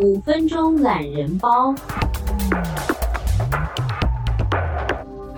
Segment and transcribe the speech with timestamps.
[0.00, 1.74] 五分钟懒人包。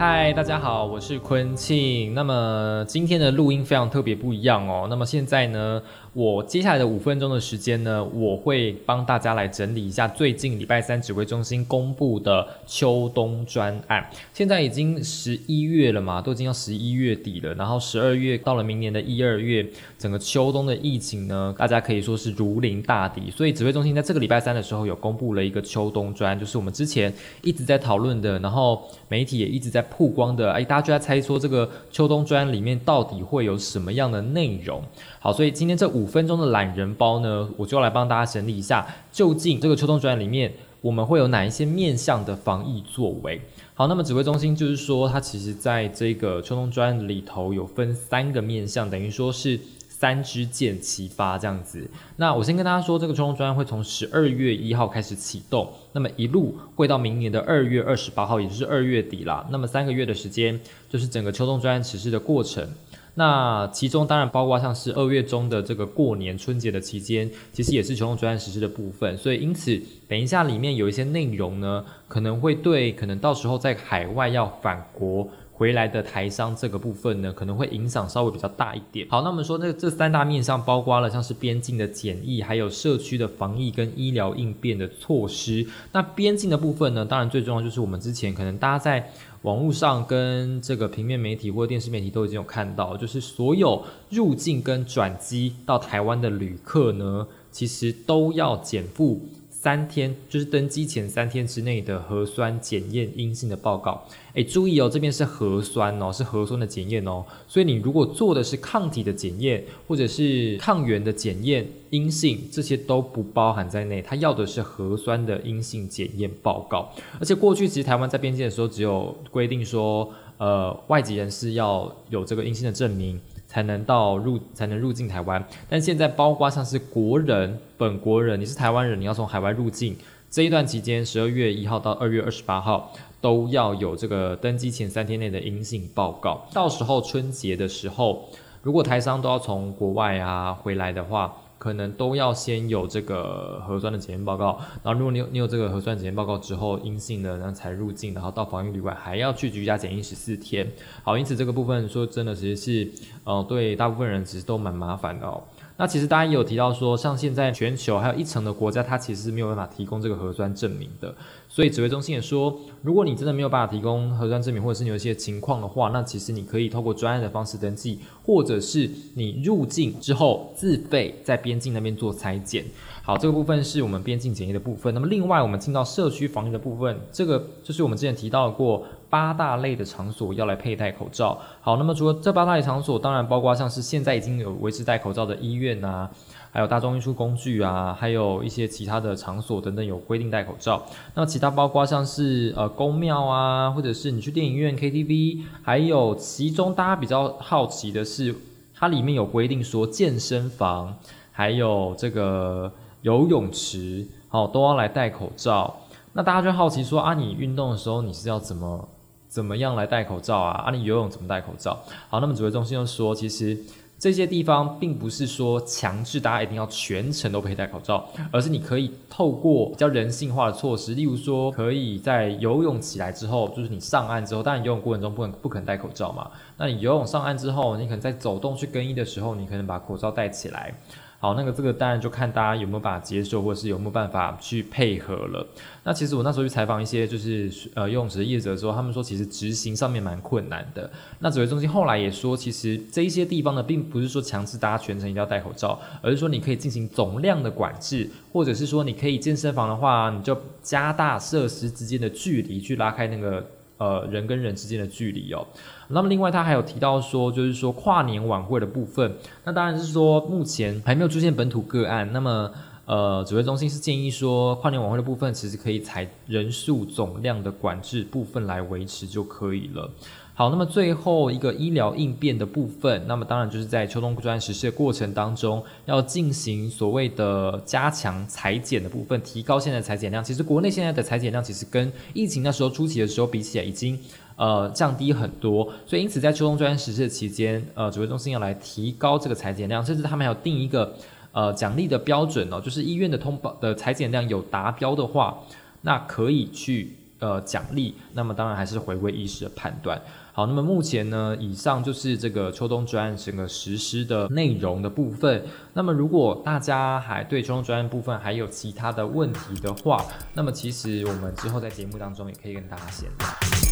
[0.05, 2.13] 嗨，大家好，我是坤庆。
[2.13, 4.89] 那么今天的录音非常特别不一样哦。
[4.91, 5.81] 那么现在呢，
[6.13, 14.05] 我接下来的五分钟的时间呢，我会帮大家来整理一下最近礼拜三指挥中心公布的秋冬专案。
[14.35, 17.55] 现在已经十一月了嘛，都已经要十一月底了。
[17.55, 19.65] 然后十二月到了明年的一二月，
[19.97, 23.31] 整个秋冬的疫情呢，大家可以说是如临大敌。
[23.31, 29.87] 所以指挥中心在这个礼拜三的时候有公布了一个秋冬专，就是我们之前一直在讨论的，然后媒体也一直在。
[29.97, 34.83] 曝光的哎，大家就在猜说这个秋冬专里面到底会有什么样的内容？
[35.21, 43.41] 好，所以今天这五分钟的懒人包呢，我就来帮大家整理一下，究竟这个秋冬专里面我们会有哪一些面向的防疫作为？
[43.75, 49.61] 好，那么指挥中心就是说，它其实在这个秋冬专里头有分三个面向，等于说是。
[50.03, 59.47] 三支箭齐发这样子，那我先跟大家说，这个秋冬专案会从十二月一号开始启动，那么一路会到明年的二月二十八号，也就是二月底啦。
[59.53, 60.59] 那么三个月的时间，
[60.91, 62.69] 就是整个秋冬专案实施的过程。
[63.15, 69.17] 那其中当然包括像是二月中的这个过年春节的期间，其实也是秋冬专案实施的部分。
[69.17, 75.29] 所以因此，等一下里面有一些内容呢，可能会对可能到时候在海外要返国。
[75.63, 79.07] 回来的台商这个部分呢，可能会影响稍微比较大一点。
[79.09, 85.65] 好，那我们说这这三大面向包括了像是边境的检疫，还有社区的防疫跟医疗应变的措施。
[85.93, 89.09] 那边境的部分呢，当然最重要就是我们之前可能大家在
[89.43, 99.21] 网络上跟这个平面媒体或者电视媒体都已经有看到，就是所有入境跟转机到台湾的旅客呢，其实都要减负。
[99.63, 104.03] 三天就是登机前三天之内的核酸检验阴性的报告。
[104.35, 107.25] 诶，注意哦，这边是核酸哦，是核酸的检验哦。
[107.47, 114.03] 所以你如果做的是抗体的检验，或者是抗原的检验阴性，这些都不包含在内。
[114.03, 116.93] 他要的是核酸的阴性检验报告。
[117.21, 123.21] 而且过去其实台湾在边境的时候，只有规定说，呃，外籍人士要有这个阴性的证明。
[123.53, 129.95] 才能到入才能入境台湾，但现在包括像是国人、本国人，你是台湾人，你要从海外入境
[130.31, 132.91] 这一段期间，十二月一号到二月二十八号
[133.21, 136.47] 都要有这个登机前三天内的阴性报告。
[136.55, 138.27] 到时候春节的时候，
[138.63, 141.37] 如果台商都要从国外啊回来的话。
[141.63, 150.67] 可能都要先有这个核酸的检验报告，然后如果你有你有这个核酸检验报告之后阴性的，然后才入境，然后到防疫旅馆还要去居家检疫十四天。
[151.05, 152.91] 好，因此这个部分说真的，其实是
[153.23, 155.41] 呃对大部分人其实都蛮麻烦的哦。
[155.83, 161.13] 那其实大家也有提到说，像现在全球还有一层的国家，它其实是没有办法提供这个核酸证明的。
[161.49, 172.65] 所以指挥中心也说，如果你真的没有办法提供核酸证明，或者是你有一些情况的话，那其实你可以透过专业的方式登记，或者是你入境之后自费在边境那边做裁剪。
[173.03, 174.95] 好，这个部分是我们边境检疫的部分。
[174.95, 181.39] 那么另外，我们进到社区防疫的部分，这个就是我们之前提到过八大类的场所要来佩戴口罩。
[181.61, 186.11] 好，那么除了这八大类场所，当然包括像是现在已经有维持戴口罩的医院啊，
[186.51, 190.83] 还有大众运输工具啊，还有一些其他的场所等等有规定戴口罩。
[191.15, 198.35] 那么其他包括像是呃公庙啊，或者是你去电影院、KTV，还有其中大家比较好奇的是，
[198.75, 200.97] 它里面有规定说健身房
[201.31, 202.73] 还有这个。
[203.03, 205.75] 游泳池，好都要来戴口罩。
[206.13, 208.89] 那大家就好奇说啊，你运动的时候你是要怎么
[209.33, 210.51] 怎么样来戴口罩啊？
[210.67, 211.83] 啊，你游泳怎么戴口罩？
[212.11, 213.57] 好，那么指挥中心又说，其实
[213.99, 226.31] 这些地方并不是说强制大家一定要全程都佩戴口罩，而是你可以透过比较人性化的措施，例如说可以在游泳起来之后，就是你上岸之后，当然游泳过程中不能不可能戴口罩嘛。
[226.59, 230.75] 那你游泳上岸之后，你可能在走动去更衣的时候，你可能把口罩戴起来。
[231.23, 235.47] 好，那个这个当然就看大家有没有办法接受，或者是有没有办法去配合了。
[235.85, 240.91] 那其实我那时候去采访一些就是呃游泳池的业者的时候，他们说其实执行上面蛮困难的。
[241.21, 253.47] 那指挥中心后来也说，其实这一些地方呢，并不是说强制大家全程一定要戴口罩，而是说你可以进行总量的管制，或者是说你可以健身房的话，你就加大设施之间的距离，去拉开那个。
[253.79, 255.47] 呃，人跟人之间的距离哦。
[255.89, 259.17] 那么另外，他还有提到说，就是说跨年晚会的部分。
[259.45, 262.09] 那当然是说，目前还没有出现本土个案。
[262.13, 262.51] 那么，
[262.87, 269.91] 呃，指挥中心是建议说，跨年晚会的部分其实可以采人数总量的管制部分来维持就可以了。
[270.43, 280.25] 好，那么最后一个医疗应变的部分，那么当然就是在秋冬专实施的过程当中，要进行所谓的加强裁剪的部分，提高现在裁剪量。
[280.25, 283.97] 其实国内现在的裁剪量，其实跟疫情那时候初期的时候比起来，已经
[284.35, 285.73] 呃降低很多。
[285.87, 290.93] 所以因此在秋冬专实施的期间，呃，指挥中心要来提高这个裁剪量，甚至他们还要定一个
[291.31, 295.39] 呃奖励的标准哦，就是医院的通报的裁剪量有达标的话，
[295.83, 297.95] 那可以去呃奖励。
[298.15, 300.03] 那么当然还是回归医师的判断。
[300.35, 305.45] 好，那么目前呢，以上就是这个秋冬专案整个实施的内容的部分。
[305.75, 310.03] 那么如果大家还对秋冬专案部分还有其他的问题的话，
[310.33, 313.72] 那么其实我们之后在节目当中也可以跟大家闲聊。